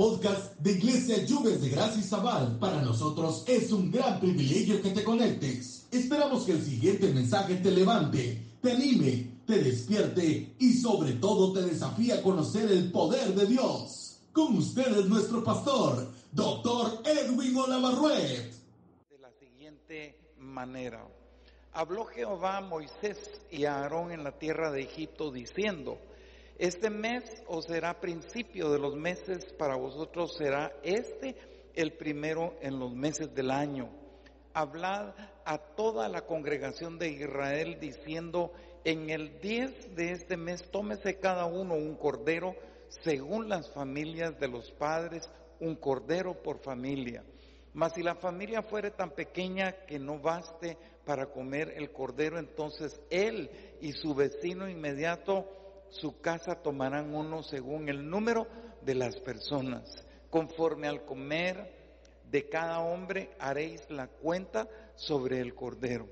[0.00, 2.58] podcast de Iglesia Lluvias de Gracia y Zabal.
[2.58, 5.86] Para nosotros es un gran privilegio que te conectes.
[5.90, 11.60] Esperamos que el siguiente mensaje te levante, te anime, te despierte y sobre todo te
[11.66, 14.20] desafíe a conocer el poder de Dios.
[14.32, 18.54] Con ustedes nuestro pastor, doctor Edwin Olavarruet.
[19.10, 21.06] De la siguiente manera.
[21.74, 25.98] Habló Jehová a Moisés y a Aarón en la tierra de Egipto diciendo,
[26.60, 31.34] este mes os será principio de los meses, para vosotros será este
[31.74, 33.88] el primero en los meses del año.
[34.52, 35.14] Hablad
[35.46, 38.52] a toda la congregación de Israel diciendo,
[38.84, 42.54] en el 10 de este mes tómese cada uno un cordero
[42.90, 45.30] según las familias de los padres,
[45.60, 47.24] un cordero por familia.
[47.72, 53.00] Mas si la familia fuere tan pequeña que no baste para comer el cordero, entonces
[53.08, 53.50] él
[53.80, 55.59] y su vecino inmediato
[55.90, 58.46] su casa tomarán uno según el número
[58.82, 60.04] de las personas.
[60.30, 61.80] Conforme al comer
[62.24, 66.08] de cada hombre haréis la cuenta sobre el cordero.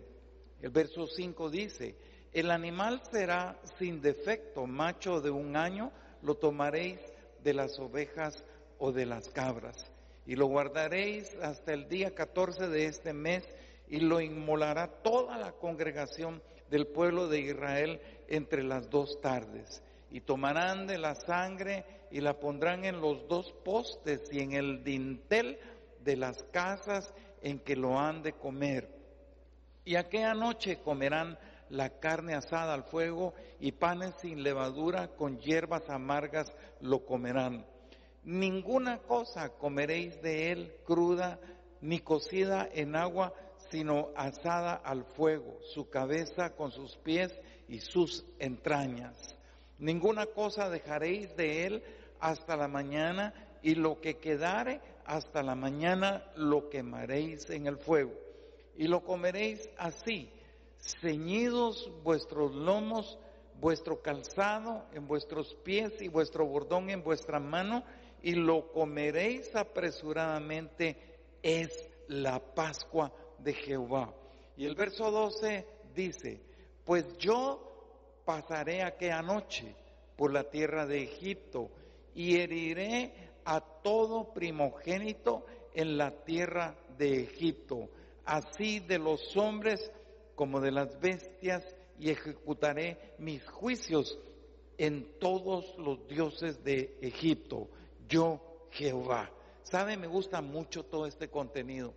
[0.61, 1.97] El verso 5 dice,
[2.33, 5.93] el animal será sin defecto, macho de un año,
[6.23, 6.99] lo tomaréis
[7.43, 8.45] de las ovejas
[8.79, 9.77] o de las cabras,
[10.27, 13.49] y lo guardaréis hasta el día 14 de este mes,
[13.89, 19.83] y lo inmolará toda la congregación del pueblo de Israel entre las dos tardes.
[20.11, 24.83] Y tomarán de la sangre y la pondrán en los dos postes y en el
[24.83, 25.59] dintel
[26.05, 28.89] de las casas en que lo han de comer.
[29.85, 31.39] Y aquella noche comerán
[31.71, 37.67] la carne asada al fuego y panes sin levadura con hierbas amargas lo comerán.
[38.25, 41.39] Ninguna cosa comeréis de él cruda
[41.81, 43.33] ni cocida en agua,
[43.71, 47.33] sino asada al fuego, su cabeza con sus pies
[47.69, 49.37] y sus entrañas.
[49.79, 51.83] Ninguna cosa dejaréis de él
[52.21, 58.13] hasta la mañana y lo que quedare hasta la mañana lo quemaréis en el fuego.
[58.77, 60.31] Y lo comeréis así,
[60.79, 63.19] ceñidos vuestros lomos,
[63.61, 67.85] vuestro calzado en vuestros pies y vuestro bordón en vuestra mano,
[68.23, 70.97] y lo comeréis apresuradamente,
[71.43, 74.15] es la Pascua de Jehová.
[74.57, 76.41] Y el verso 12 dice,
[76.85, 79.75] pues yo pasaré aquella noche
[80.17, 81.71] por la tierra de Egipto
[82.15, 83.13] y heriré
[83.45, 87.89] a todo primogénito en la tierra de Egipto,
[88.25, 89.91] así de los hombres
[90.35, 91.65] como de las bestias,
[91.99, 94.19] y ejecutaré mis juicios
[94.77, 97.69] en todos los dioses de Egipto.
[98.09, 98.41] Yo,
[98.71, 99.31] Jehová.
[99.63, 99.97] ¿Sabe?
[99.97, 101.93] Me gusta mucho todo este contenido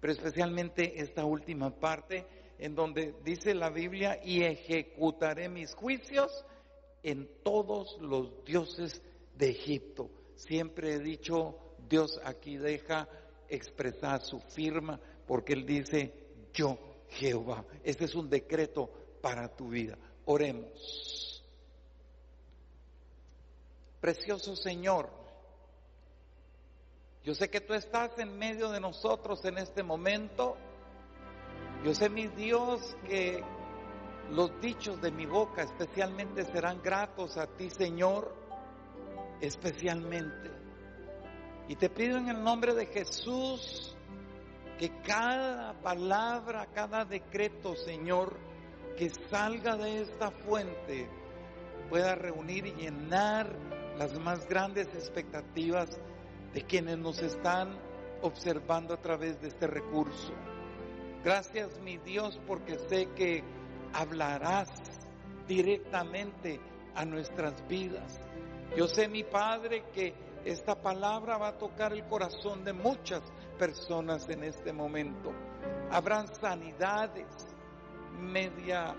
[0.00, 2.26] pero especialmente esta última parte
[2.58, 6.44] en donde dice la Biblia, y ejecutaré mis juicios
[7.02, 9.00] en todos los dioses
[9.36, 10.10] de Egipto.
[10.34, 11.56] Siempre he dicho,
[11.88, 13.08] Dios aquí deja
[13.48, 16.12] expresar su firma porque Él dice,
[16.52, 16.78] yo
[17.10, 17.64] Jehová.
[17.84, 19.96] Este es un decreto para tu vida.
[20.24, 21.44] Oremos.
[24.00, 25.10] Precioso Señor,
[27.24, 30.56] yo sé que tú estás en medio de nosotros en este momento.
[31.84, 33.42] Yo sé, mi Dios, que
[34.30, 38.34] los dichos de mi boca especialmente serán gratos a ti, Señor,
[39.40, 40.50] especialmente.
[41.68, 43.94] Y te pido en el nombre de Jesús
[44.78, 48.38] que cada palabra, cada decreto, Señor,
[48.96, 51.10] que salga de esta fuente
[51.88, 53.56] pueda reunir y llenar
[53.96, 55.98] las más grandes expectativas
[56.52, 57.78] de quienes nos están
[58.22, 60.32] observando a través de este recurso.
[61.24, 63.42] Gracias mi Dios porque sé que
[63.92, 64.68] hablarás
[65.46, 66.60] directamente
[66.94, 68.20] a nuestras vidas.
[68.76, 70.14] Yo sé mi Padre que
[70.44, 73.22] esta palabra va a tocar el corazón de muchas
[73.58, 75.32] personas en este momento.
[75.90, 77.26] Habrán sanidades,
[78.20, 78.94] media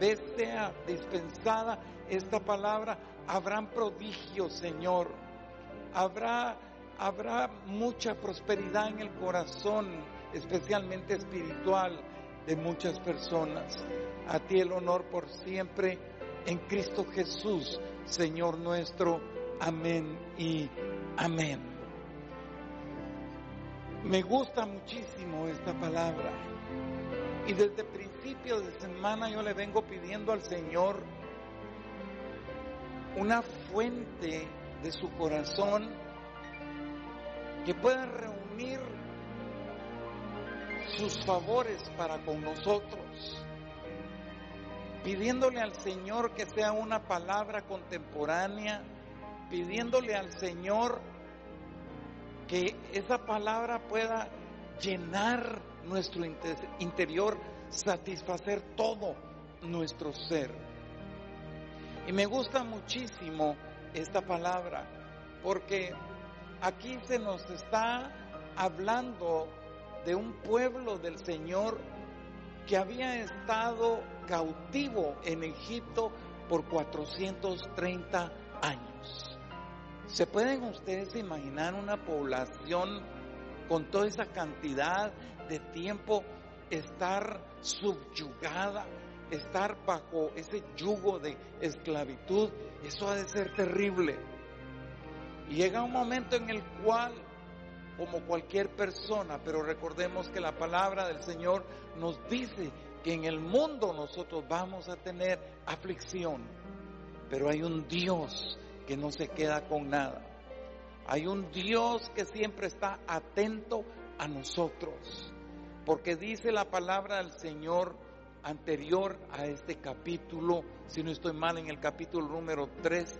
[0.00, 1.78] vez sea dispensada
[2.08, 5.08] esta palabra, habrán prodigios, Señor.
[5.94, 6.56] Habrá
[7.04, 9.88] habrá mucha prosperidad en el corazón,
[10.32, 12.00] especialmente espiritual,
[12.46, 13.76] de muchas personas.
[14.26, 15.98] A ti el honor por siempre
[16.46, 19.20] en Cristo Jesús, Señor nuestro.
[19.60, 20.70] Amén y
[21.18, 21.60] amén.
[24.02, 26.32] Me gusta muchísimo esta palabra.
[27.46, 30.96] Y desde principio de semana yo le vengo pidiendo al Señor
[33.18, 34.48] una fuente
[34.82, 36.03] de su corazón
[37.64, 38.80] que pueda reunir
[40.96, 43.44] sus favores para con nosotros,
[45.02, 48.82] pidiéndole al Señor que sea una palabra contemporánea,
[49.50, 51.00] pidiéndole al Señor
[52.46, 54.28] que esa palabra pueda
[54.80, 56.24] llenar nuestro
[56.78, 57.38] interior,
[57.70, 59.14] satisfacer todo
[59.62, 60.50] nuestro ser.
[62.06, 63.56] Y me gusta muchísimo
[63.94, 64.86] esta palabra
[65.42, 65.92] porque
[66.64, 68.10] aquí se nos está
[68.56, 69.48] hablando
[70.06, 71.78] de un pueblo del Señor
[72.66, 76.10] que había estado cautivo en Egipto
[76.48, 78.32] por 430
[78.62, 79.38] años.
[80.06, 83.02] ¿Se pueden ustedes imaginar una población
[83.68, 85.12] con toda esa cantidad
[85.48, 86.24] de tiempo
[86.70, 88.86] estar subyugada,
[89.30, 92.50] estar bajo ese yugo de esclavitud?
[92.82, 94.33] Eso ha de ser terrible.
[95.48, 97.12] Llega un momento en el cual,
[97.96, 101.64] como cualquier persona, pero recordemos que la palabra del Señor
[101.98, 102.70] nos dice
[103.02, 106.42] que en el mundo nosotros vamos a tener aflicción,
[107.28, 110.22] pero hay un Dios que no se queda con nada.
[111.06, 113.84] Hay un Dios que siempre está atento
[114.18, 115.32] a nosotros,
[115.84, 117.94] porque dice la palabra del Señor
[118.42, 123.18] anterior a este capítulo, si no estoy mal en el capítulo número 3,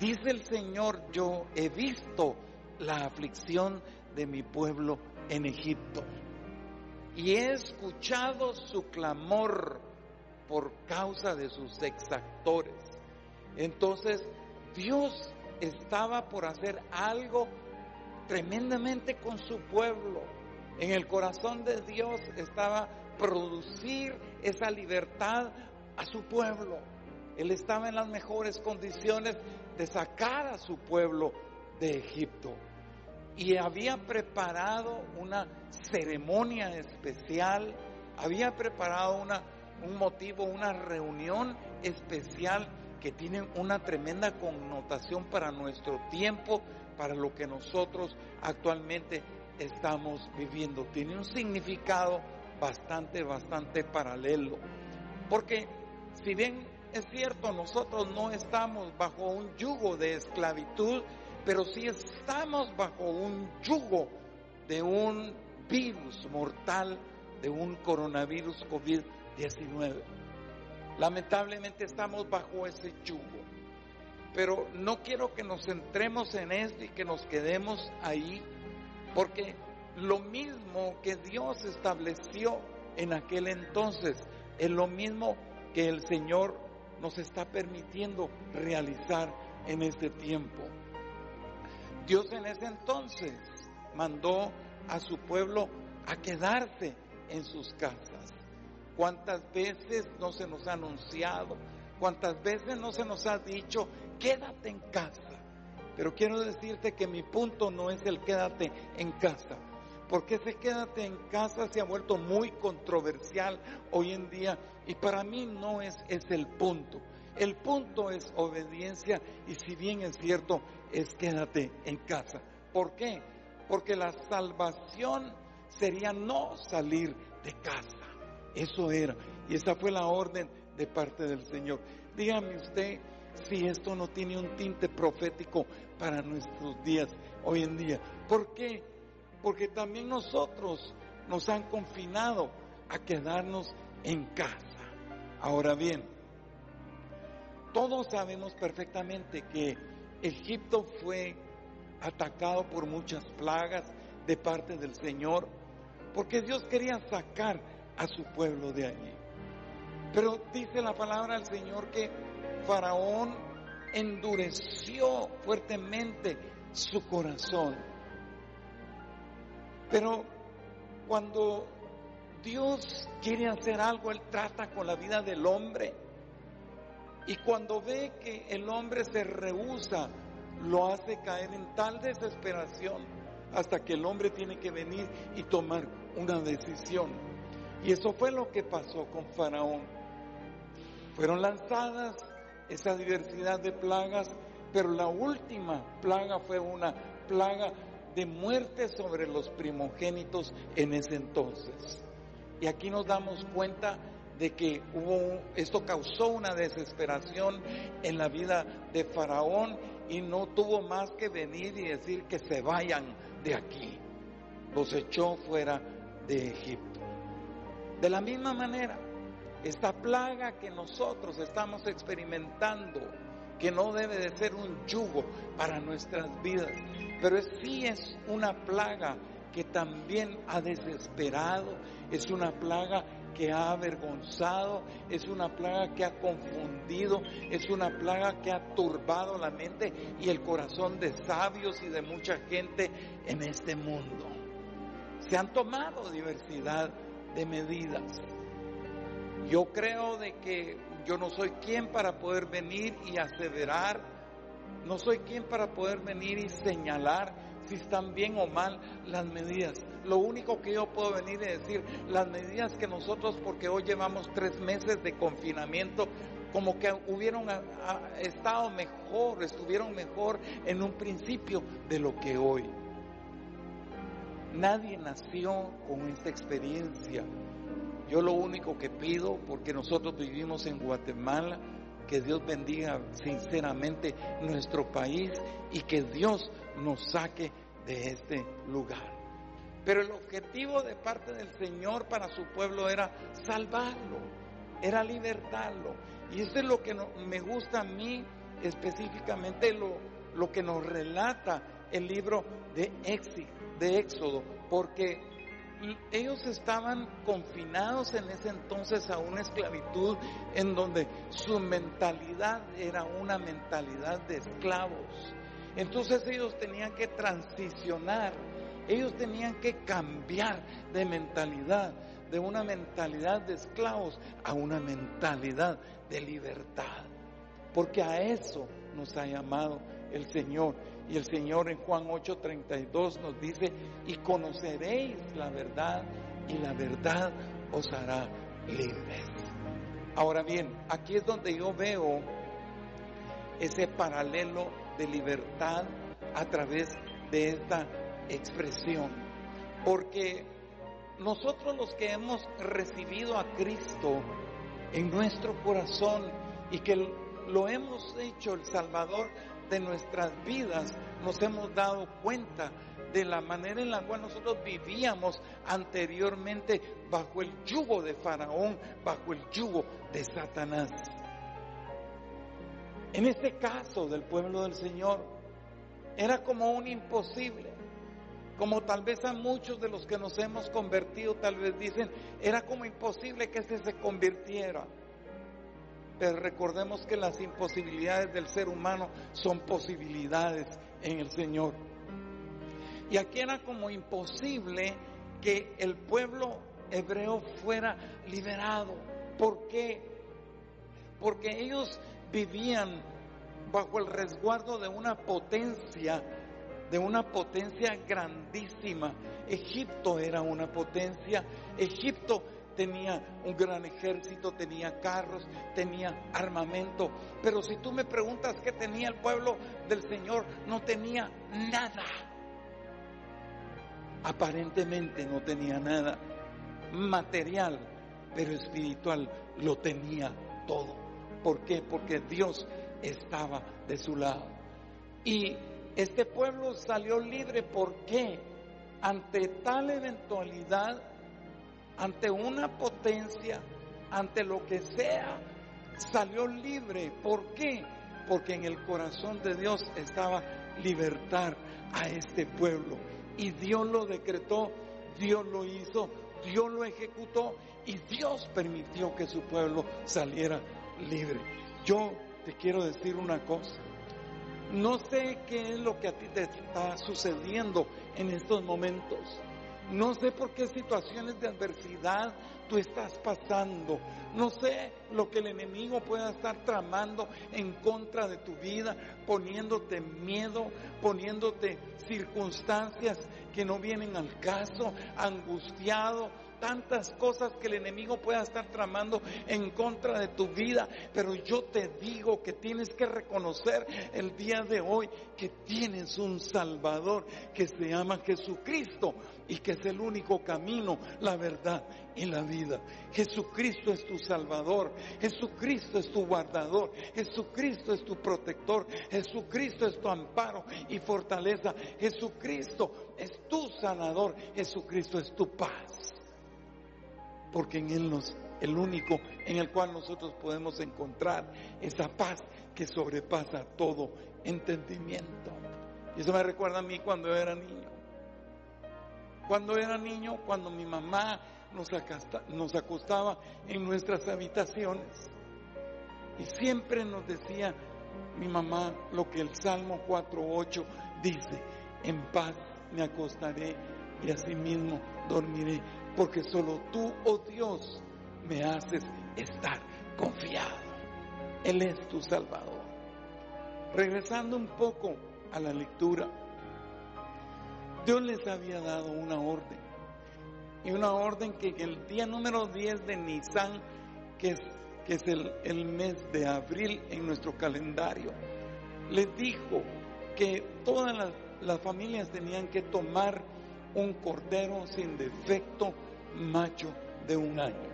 [0.00, 2.34] dice el Señor, yo he visto
[2.80, 3.82] la aflicción
[4.16, 4.98] de mi pueblo
[5.28, 6.02] en Egipto
[7.14, 9.80] y he escuchado su clamor
[10.48, 12.74] por causa de sus exactores.
[13.56, 14.26] Entonces
[14.74, 17.46] Dios estaba por hacer algo
[18.26, 20.22] tremendamente con su pueblo.
[20.78, 22.88] En el corazón de Dios estaba
[23.18, 25.52] producir esa libertad
[25.96, 26.78] a su pueblo.
[27.36, 29.36] Él estaba en las mejores condiciones
[29.76, 31.32] de sacar a su pueblo
[31.80, 32.54] de Egipto
[33.36, 35.46] y había preparado una
[35.90, 37.74] ceremonia especial,
[38.18, 39.42] había preparado una,
[39.82, 42.68] un motivo, una reunión especial
[43.00, 46.60] que tiene una tremenda connotación para nuestro tiempo,
[46.98, 49.22] para lo que nosotros actualmente
[49.58, 50.84] estamos viviendo.
[50.92, 52.20] Tiene un significado
[52.60, 54.58] bastante, bastante paralelo.
[55.30, 55.66] Porque
[56.22, 61.02] si bien es cierto, nosotros no estamos bajo un yugo de esclavitud,
[61.44, 64.08] pero sí estamos bajo un yugo
[64.68, 65.32] de un
[65.68, 66.98] virus mortal,
[67.42, 70.02] de un coronavirus COVID-19.
[70.98, 73.40] Lamentablemente estamos bajo ese yugo.
[74.34, 78.42] Pero no quiero que nos centremos en esto y que nos quedemos ahí,
[79.14, 79.56] porque
[79.96, 82.60] lo mismo que Dios estableció
[82.96, 84.16] en aquel entonces
[84.58, 85.36] es lo mismo
[85.74, 86.59] que el Señor
[87.00, 89.32] nos está permitiendo realizar
[89.66, 90.62] en este tiempo.
[92.06, 93.32] Dios en ese entonces
[93.94, 94.50] mandó
[94.88, 95.68] a su pueblo
[96.06, 96.94] a quedarse
[97.28, 98.32] en sus casas.
[98.96, 101.56] ¿Cuántas veces no se nos ha anunciado?
[101.98, 103.88] ¿Cuántas veces no se nos ha dicho,
[104.18, 105.22] quédate en casa?
[105.96, 109.56] Pero quiero decirte que mi punto no es el quédate en casa,
[110.08, 113.60] porque ese quédate en casa se ha vuelto muy controversial
[113.90, 114.58] hoy en día
[114.90, 117.00] y para mí no es, es el punto.
[117.36, 120.60] El punto es obediencia y si bien es cierto,
[120.90, 122.42] es quédate en casa.
[122.72, 123.22] ¿Por qué?
[123.68, 125.32] Porque la salvación
[125.68, 127.14] sería no salir
[127.44, 127.98] de casa.
[128.56, 129.14] Eso era.
[129.48, 131.80] Y esa fue la orden de parte del Señor.
[132.16, 132.98] Dígame usted
[133.48, 135.66] si esto no tiene un tinte profético
[136.00, 138.00] para nuestros días hoy en día.
[138.28, 138.82] ¿Por qué?
[139.40, 140.92] Porque también nosotros
[141.28, 142.50] nos han confinado
[142.88, 143.72] a quedarnos
[144.02, 144.69] en casa.
[145.42, 146.04] Ahora bien,
[147.72, 149.76] todos sabemos perfectamente que
[150.20, 151.34] Egipto fue
[152.02, 153.84] atacado por muchas plagas
[154.26, 155.48] de parte del Señor,
[156.14, 157.60] porque Dios quería sacar
[157.96, 159.12] a su pueblo de allí.
[160.12, 162.10] Pero dice la palabra del Señor que
[162.66, 163.34] Faraón
[163.94, 166.36] endureció fuertemente
[166.72, 167.76] su corazón.
[169.90, 170.24] Pero
[171.08, 171.66] cuando
[172.42, 175.94] Dios quiere hacer algo, Él trata con la vida del hombre
[177.26, 180.08] y cuando ve que el hombre se rehúsa,
[180.64, 183.02] lo hace caer en tal desesperación
[183.54, 185.06] hasta que el hombre tiene que venir
[185.36, 187.10] y tomar una decisión.
[187.84, 189.82] Y eso fue lo que pasó con Faraón.
[191.14, 192.16] Fueron lanzadas
[192.68, 194.30] esa diversidad de plagas,
[194.72, 196.94] pero la última plaga fue una
[197.26, 197.72] plaga
[198.14, 202.04] de muerte sobre los primogénitos en ese entonces.
[202.60, 203.98] Y aquí nos damos cuenta
[204.38, 207.60] de que hubo, esto causó una desesperación
[208.02, 212.62] en la vida de Faraón y no tuvo más que venir y decir que se
[212.62, 213.14] vayan
[213.44, 213.98] de aquí.
[214.74, 215.80] Los echó fuera
[216.26, 217.00] de Egipto.
[218.00, 218.98] De la misma manera,
[219.62, 223.00] esta plaga que nosotros estamos experimentando,
[223.58, 225.24] que no debe de ser un yugo
[225.58, 226.72] para nuestras vidas,
[227.20, 229.16] pero sí es una plaga
[229.52, 231.76] que también ha desesperado,
[232.10, 233.04] es una plaga
[233.34, 239.38] que ha avergonzado, es una plaga que ha confundido, es una plaga que ha turbado
[239.38, 242.90] la mente y el corazón de sabios y de mucha gente
[243.26, 244.26] en este mundo.
[245.20, 246.90] Se han tomado diversidad
[247.34, 248.20] de medidas.
[249.48, 250.76] Yo creo de que
[251.06, 254.00] yo no soy quien para poder venir y aseverar,
[254.84, 259.80] no soy quien para poder venir y señalar si están bien o mal las medidas.
[260.04, 264.28] Lo único que yo puedo venir y decir, las medidas que nosotros, porque hoy llevamos
[264.34, 266.08] tres meses de confinamiento,
[266.52, 267.46] como que hubieron
[268.18, 272.64] estado mejor, estuvieron mejor en un principio de lo que hoy.
[274.52, 277.24] Nadie nació con esta experiencia.
[278.10, 281.60] Yo lo único que pido, porque nosotros vivimos en Guatemala,
[282.10, 285.30] que Dios bendiga sinceramente nuestro país
[285.70, 287.52] y que Dios nos saque
[287.86, 289.20] de este lugar.
[289.84, 293.12] Pero el objetivo de parte del Señor para su pueblo era
[293.46, 294.18] salvarlo,
[294.82, 295.94] era libertarlo.
[296.32, 298.24] Y eso es lo que me gusta a mí
[298.60, 299.96] específicamente, lo,
[300.34, 301.62] lo que nos relata
[301.92, 302.90] el libro de,
[303.78, 305.29] de Éxodo, porque
[306.12, 310.16] ellos estaban confinados en ese entonces a una esclavitud
[310.54, 315.34] en donde su mentalidad era una mentalidad de esclavos.
[315.76, 318.32] Entonces ellos tenían que transicionar,
[318.88, 321.92] ellos tenían que cambiar de mentalidad,
[322.30, 327.04] de una mentalidad de esclavos a una mentalidad de libertad.
[327.72, 329.80] Porque a eso nos ha llamado
[330.12, 330.74] el Señor.
[331.10, 333.72] Y el Señor en Juan 8:32 nos dice,
[334.06, 336.04] y conoceréis la verdad
[336.48, 337.32] y la verdad
[337.72, 338.28] os hará
[338.68, 339.24] libres.
[340.14, 342.20] Ahora bien, aquí es donde yo veo
[343.58, 345.84] ese paralelo de libertad
[346.34, 346.88] a través
[347.30, 347.86] de esta
[348.28, 349.10] expresión.
[349.84, 350.44] Porque
[351.18, 354.22] nosotros los que hemos recibido a Cristo
[354.92, 356.30] en nuestro corazón
[356.70, 356.96] y que
[357.48, 359.28] lo hemos hecho el Salvador
[359.70, 360.92] de nuestras vidas,
[361.24, 362.70] nos hemos dado cuenta
[363.12, 369.32] de la manera en la cual nosotros vivíamos anteriormente bajo el yugo de Faraón, bajo
[369.32, 370.90] el yugo de Satanás.
[373.12, 375.20] En este caso del pueblo del Señor,
[376.16, 377.70] era como un imposible.
[378.58, 382.10] Como tal vez a muchos de los que nos hemos convertido tal vez dicen,
[382.40, 384.86] era como imposible que ese se convirtiera.
[386.20, 390.66] Pero recordemos que las imposibilidades del ser humano son posibilidades
[391.00, 391.72] en el Señor.
[393.10, 394.94] Y aquí era como imposible
[395.40, 396.58] que el pueblo
[396.90, 397.96] hebreo fuera
[398.28, 398.94] liberado.
[399.38, 400.02] ¿Por qué?
[401.18, 401.98] Porque ellos
[402.30, 403.02] vivían
[403.72, 406.22] bajo el resguardo de una potencia,
[406.90, 409.14] de una potencia grandísima.
[409.48, 411.42] Egipto era una potencia,
[411.78, 412.42] Egipto
[412.80, 417.10] tenía un gran ejército, tenía carros, tenía armamento.
[417.42, 421.30] Pero si tú me preguntas qué tenía el pueblo del Señor, no tenía
[421.70, 422.04] nada.
[424.24, 426.16] Aparentemente no tenía nada
[426.90, 427.78] material,
[428.34, 430.32] pero espiritual lo tenía
[430.66, 430.96] todo.
[431.42, 431.82] ¿Por qué?
[431.82, 432.66] Porque Dios
[433.02, 434.46] estaba de su lado.
[435.22, 435.54] Y
[435.96, 437.62] este pueblo salió libre.
[437.62, 438.38] ¿Por qué?
[439.02, 441.09] Ante tal eventualidad,
[442.00, 443.60] ante una potencia,
[444.10, 445.38] ante lo que sea,
[446.10, 447.12] salió libre.
[447.22, 447.84] ¿Por qué?
[448.28, 450.42] Porque en el corazón de Dios estaba
[450.82, 451.56] libertar
[451.92, 452.96] a este pueblo.
[453.36, 454.72] Y Dios lo decretó,
[455.18, 456.08] Dios lo hizo,
[456.44, 457.54] Dios lo ejecutó
[457.84, 460.60] y Dios permitió que su pueblo saliera
[461.10, 461.40] libre.
[461.84, 462.12] Yo
[462.44, 463.74] te quiero decir una cosa.
[464.72, 469.40] No sé qué es lo que a ti te está sucediendo en estos momentos.
[469.92, 472.32] No sé por qué situaciones de adversidad
[472.68, 473.98] tú estás pasando.
[474.34, 480.00] No sé lo que el enemigo pueda estar tramando en contra de tu vida, poniéndote
[480.00, 480.70] miedo,
[481.02, 483.18] poniéndote circunstancias
[483.52, 486.30] que no vienen al caso, angustiado,
[486.60, 491.64] tantas cosas que el enemigo pueda estar tramando en contra de tu vida, pero yo
[491.64, 497.66] te digo que tienes que reconocer el día de hoy que tienes un Salvador que
[497.66, 499.14] se llama Jesucristo
[499.48, 501.82] y que es el único camino, la verdad
[502.14, 502.80] y la vida.
[503.12, 510.08] Jesucristo es tu Salvador, Jesucristo es tu guardador, Jesucristo es tu protector, Jesucristo es tu
[510.08, 516.09] amparo y fortaleza, Jesucristo es tu sanador, Jesucristo es tu paz
[517.52, 522.42] porque en Él nos, el único en el cual nosotros podemos encontrar esa paz
[522.74, 524.10] que sobrepasa todo
[524.44, 525.50] entendimiento.
[526.16, 527.88] Y eso me recuerda a mí cuando era niño.
[529.48, 531.40] Cuando era niño, cuando mi mamá
[531.72, 533.38] nos, acostaba
[533.68, 535.30] en nuestras habitaciones.
[536.38, 537.74] Y siempre nos decía
[538.38, 540.84] mi mamá lo que el Salmo 4.8
[541.22, 541.62] dice,
[542.02, 542.54] en paz
[542.92, 543.76] me acostaré
[544.22, 545.80] y asimismo dormiré,
[546.16, 548.02] porque solo tú, oh Dios,
[548.48, 549.04] me haces
[549.36, 549.80] estar
[550.16, 550.76] confiado.
[551.64, 552.80] Él es tu Salvador.
[553.94, 555.16] Regresando un poco
[555.52, 556.28] a la lectura,
[558.06, 559.78] Dios les había dado una orden.
[560.84, 563.82] Y una orden que el día número 10 de Nisan,
[564.38, 564.60] que es,
[565.06, 568.32] que es el, el mes de abril en nuestro calendario,
[569.10, 569.82] les dijo
[570.36, 573.42] que todas las familias tenían que tomar
[573.94, 575.92] un cordero sin defecto,
[576.36, 576.92] macho
[577.26, 577.90] de un año.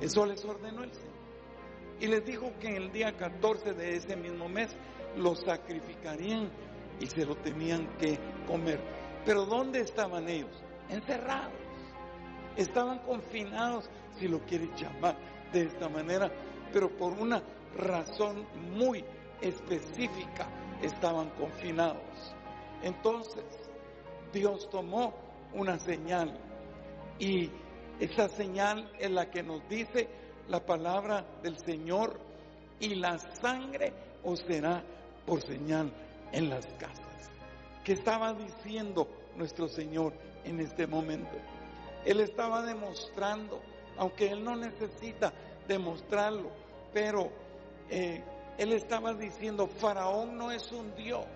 [0.00, 1.10] Eso les ordenó el Señor.
[2.00, 4.74] Y les dijo que el día 14 de ese mismo mes
[5.16, 6.50] lo sacrificarían
[6.98, 8.80] y se lo tenían que comer.
[9.24, 10.62] Pero ¿dónde estaban ellos?
[10.88, 11.52] Encerrados.
[12.56, 15.16] Estaban confinados, si lo quieres llamar
[15.52, 16.30] de esta manera,
[16.72, 17.42] pero por una
[17.76, 18.46] razón
[18.76, 19.04] muy
[19.40, 20.48] específica
[20.82, 22.34] estaban confinados.
[22.82, 23.44] Entonces,
[24.32, 25.14] Dios tomó
[25.54, 26.38] una señal
[27.18, 27.50] y
[27.98, 30.08] esa señal es la que nos dice
[30.48, 32.18] la palabra del Señor
[32.78, 33.92] y la sangre
[34.24, 34.82] os será
[35.26, 35.92] por señal
[36.32, 37.30] en las casas.
[37.84, 40.12] ¿Qué estaba diciendo nuestro Señor
[40.44, 41.36] en este momento?
[42.04, 43.60] Él estaba demostrando,
[43.98, 45.32] aunque Él no necesita
[45.68, 46.50] demostrarlo,
[46.92, 47.30] pero
[47.90, 48.22] eh,
[48.58, 51.26] Él estaba diciendo, Faraón no es un Dios,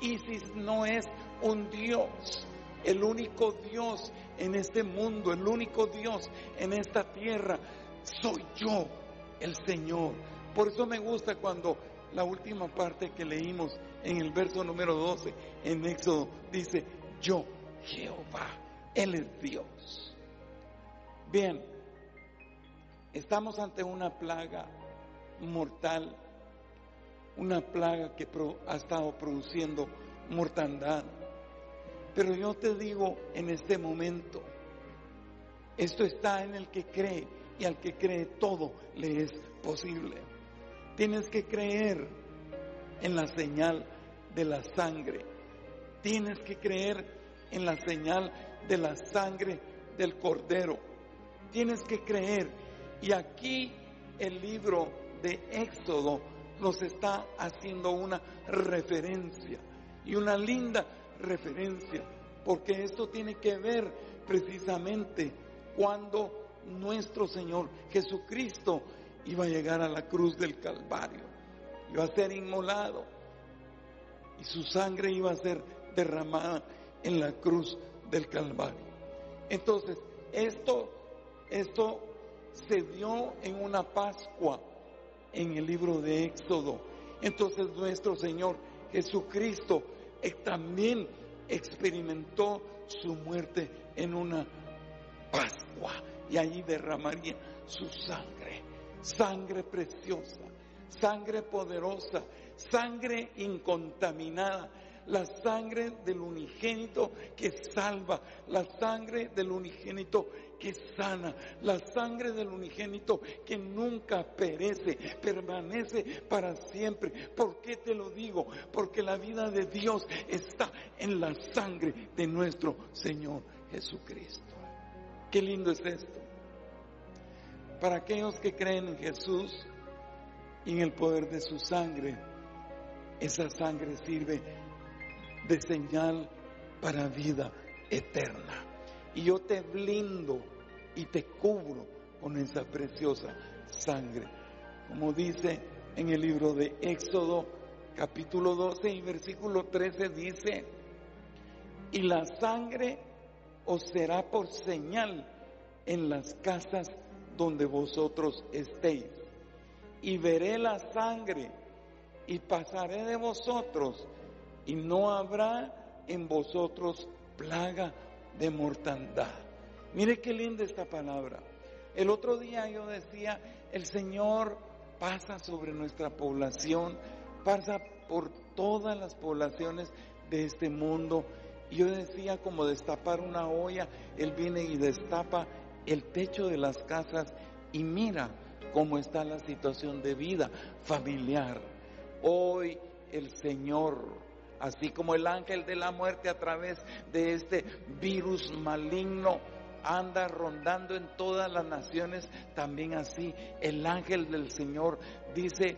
[0.00, 1.08] Isis no es
[1.42, 2.46] un Dios.
[2.84, 7.58] El único Dios en este mundo, el único Dios en esta tierra,
[8.02, 8.86] soy yo,
[9.40, 10.12] el Señor.
[10.54, 11.76] Por eso me gusta cuando
[12.14, 16.84] la última parte que leímos en el verso número 12 en Éxodo dice,
[17.20, 17.44] yo,
[17.84, 18.48] Jehová,
[18.94, 20.16] Él es Dios.
[21.30, 21.62] Bien,
[23.12, 24.66] estamos ante una plaga
[25.40, 26.16] mortal,
[27.36, 28.28] una plaga que
[28.66, 29.86] ha estado produciendo
[30.30, 31.04] mortandad.
[32.14, 34.42] Pero yo te digo en este momento,
[35.76, 37.26] esto está en el que cree
[37.58, 40.16] y al que cree todo le es posible.
[40.96, 42.08] Tienes que creer
[43.00, 43.86] en la señal
[44.34, 45.24] de la sangre.
[46.02, 48.32] Tienes que creer en la señal
[48.68, 49.60] de la sangre
[49.96, 50.78] del cordero.
[51.52, 52.50] Tienes que creer.
[53.02, 53.72] Y aquí
[54.18, 54.88] el libro
[55.22, 56.20] de Éxodo
[56.60, 59.58] nos está haciendo una referencia
[60.04, 60.86] y una linda
[61.20, 62.02] referencia,
[62.44, 63.92] porque esto tiene que ver
[64.26, 65.32] precisamente
[65.76, 68.82] cuando nuestro Señor Jesucristo
[69.24, 71.24] iba a llegar a la cruz del Calvario,
[71.92, 73.04] iba a ser inmolado
[74.38, 75.62] y su sangre iba a ser
[75.94, 76.62] derramada
[77.02, 77.78] en la cruz
[78.10, 78.90] del Calvario.
[79.48, 79.98] Entonces,
[80.32, 80.88] esto,
[81.50, 82.00] esto
[82.68, 84.60] se dio en una Pascua
[85.32, 86.80] en el libro de Éxodo.
[87.22, 88.56] Entonces nuestro Señor
[88.92, 89.82] Jesucristo
[90.22, 91.06] eh, también
[91.48, 94.46] experimentó su muerte en una
[95.30, 95.92] Pascua
[96.28, 98.62] y allí derramaría su sangre,
[99.00, 100.40] sangre preciosa,
[100.88, 102.22] sangre poderosa,
[102.56, 104.68] sangre incontaminada,
[105.06, 112.48] la sangre del unigénito que salva, la sangre del unigénito que sana, la sangre del
[112.48, 117.10] unigénito que nunca perece, permanece para siempre.
[117.34, 118.46] ¿Por qué te lo digo?
[118.70, 124.54] Porque la vida de Dios está en la sangre de nuestro Señor Jesucristo.
[125.30, 126.20] Qué lindo es esto.
[127.80, 129.66] Para aquellos que creen en Jesús
[130.66, 132.18] y en el poder de su sangre,
[133.18, 134.42] esa sangre sirve
[135.48, 136.28] de señal
[136.80, 137.52] para vida
[137.90, 138.64] eterna.
[139.14, 140.40] Y yo te blindo
[140.94, 141.86] y te cubro
[142.20, 143.34] con esa preciosa
[143.66, 144.26] sangre.
[144.88, 145.60] Como dice
[145.96, 147.46] en el libro de Éxodo
[147.94, 150.64] capítulo 12 y versículo 13 dice,
[151.92, 152.98] y la sangre
[153.66, 155.26] os será por señal
[155.86, 156.88] en las casas
[157.36, 159.06] donde vosotros estéis.
[160.02, 161.50] Y veré la sangre
[162.26, 164.06] y pasaré de vosotros
[164.70, 165.74] y no habrá
[166.06, 167.92] en vosotros plaga
[168.38, 169.34] de mortandad.
[169.94, 171.40] Mire qué linda esta palabra.
[171.96, 173.40] El otro día yo decía,
[173.72, 174.56] el Señor
[175.00, 176.96] pasa sobre nuestra población,
[177.44, 179.92] pasa por todas las poblaciones
[180.30, 181.24] de este mundo.
[181.68, 185.48] Y yo decía como destapar una olla, Él viene y destapa
[185.84, 187.34] el techo de las casas
[187.72, 188.30] y mira
[188.72, 190.48] cómo está la situación de vida
[190.84, 191.60] familiar
[192.22, 192.78] Hoy
[193.10, 194.29] el Señor
[194.60, 196.78] Así como el ángel de la muerte a través
[197.12, 197.64] de este
[198.00, 199.40] virus maligno
[199.82, 204.98] anda rondando en todas las naciones, también así el ángel del Señor
[205.34, 205.76] dice,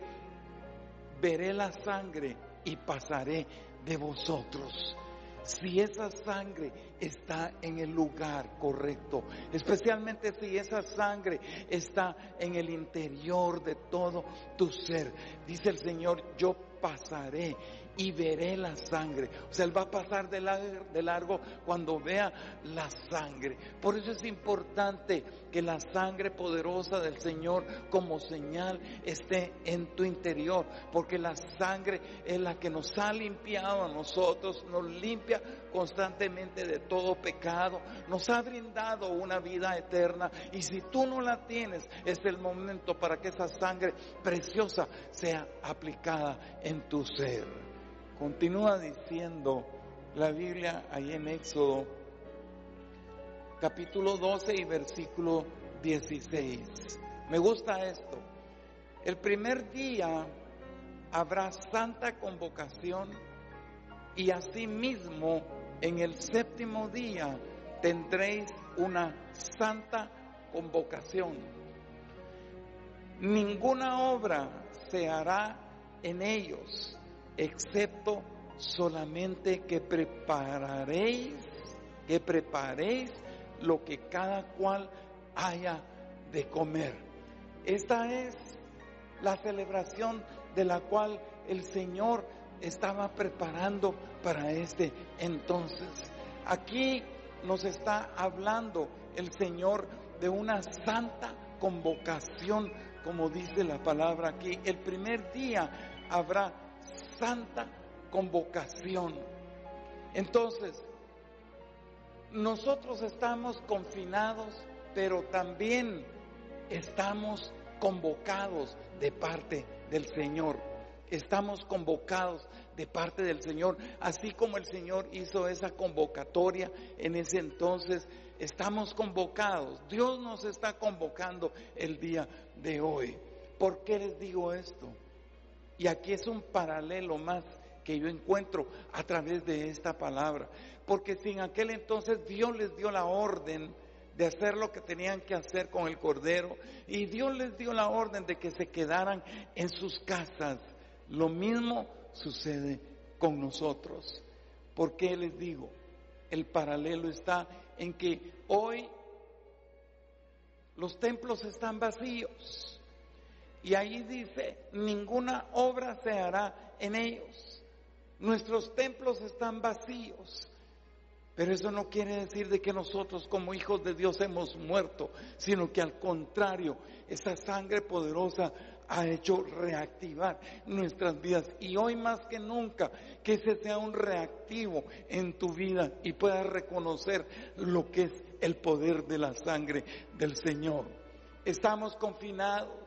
[1.21, 3.47] veré la sangre y pasaré
[3.85, 4.97] de vosotros.
[5.43, 12.69] Si esa sangre está en el lugar correcto, especialmente si esa sangre está en el
[12.69, 14.23] interior de todo
[14.57, 15.13] tu ser,
[15.45, 17.57] dice el Señor, yo pasaré
[17.97, 19.29] y veré la sangre.
[19.49, 22.31] O sea, Él va a pasar de largo, cuando vea
[22.65, 23.57] la sangre.
[23.81, 30.03] Por eso es importante que la sangre poderosa del Señor como señal esté en tu
[30.03, 36.65] interior, porque la sangre es la que nos ha limpiado a nosotros, nos limpia constantemente
[36.65, 41.87] de todo pecado, nos ha brindado una vida eterna y si tú no la tienes,
[42.05, 47.72] es el momento para que esa sangre preciosa sea aplicada en tu ser.
[48.23, 49.65] Continúa diciendo
[50.15, 51.85] la Biblia ahí en Éxodo
[53.59, 55.45] capítulo 12 y versículo
[55.81, 57.01] 16.
[57.29, 58.17] Me gusta esto.
[59.03, 60.25] El primer día
[61.11, 63.09] habrá santa convocación
[64.15, 65.41] y asimismo
[65.81, 67.37] en el séptimo día
[67.81, 70.09] tendréis una santa
[70.53, 71.35] convocación.
[73.19, 74.47] Ninguna obra
[74.89, 75.59] se hará
[76.01, 76.97] en ellos
[77.37, 78.21] excepto
[78.57, 81.35] solamente que prepararéis,
[82.07, 83.11] que preparéis
[83.61, 84.89] lo que cada cual
[85.35, 85.81] haya
[86.31, 86.95] de comer.
[87.65, 88.35] Esta es
[89.21, 90.23] la celebración
[90.55, 92.25] de la cual el Señor
[92.61, 96.11] estaba preparando para este entonces.
[96.45, 97.03] Aquí
[97.43, 99.87] nos está hablando el Señor
[100.19, 102.71] de una santa convocación,
[103.03, 104.59] como dice la palabra aquí.
[104.63, 105.69] El primer día
[106.09, 106.53] habrá
[107.17, 107.67] santa
[108.11, 109.19] convocación.
[110.13, 110.85] Entonces,
[112.31, 116.05] nosotros estamos confinados, pero también
[116.69, 120.57] estamos convocados de parte del Señor.
[121.09, 127.37] Estamos convocados de parte del Señor, así como el Señor hizo esa convocatoria en ese
[127.37, 128.07] entonces,
[128.39, 129.79] estamos convocados.
[129.89, 133.17] Dios nos está convocando el día de hoy.
[133.59, 135.02] ¿Por qué les digo esto?
[135.77, 137.43] Y aquí es un paralelo más
[137.83, 140.47] que yo encuentro a través de esta palabra.
[140.85, 143.73] Porque si en aquel entonces Dios les dio la orden
[144.15, 146.55] de hacer lo que tenían que hacer con el Cordero
[146.87, 149.23] y Dios les dio la orden de que se quedaran
[149.55, 150.59] en sus casas,
[151.09, 152.79] lo mismo sucede
[153.17, 154.21] con nosotros.
[154.75, 155.69] ¿Por qué les digo?
[156.29, 158.87] El paralelo está en que hoy
[160.75, 162.72] los templos están vacíos
[163.63, 167.63] y ahí dice, ninguna obra se hará en ellos.
[168.19, 170.49] Nuestros templos están vacíos.
[171.35, 175.71] Pero eso no quiere decir de que nosotros como hijos de Dios hemos muerto, sino
[175.71, 178.53] que al contrario, esa sangre poderosa
[178.87, 181.45] ha hecho reactivar nuestras vidas.
[181.59, 182.91] Y hoy más que nunca,
[183.23, 188.57] que ese sea un reactivo en tu vida y puedas reconocer lo que es el
[188.57, 189.83] poder de la sangre
[190.15, 190.85] del Señor.
[191.45, 192.82] Estamos confinados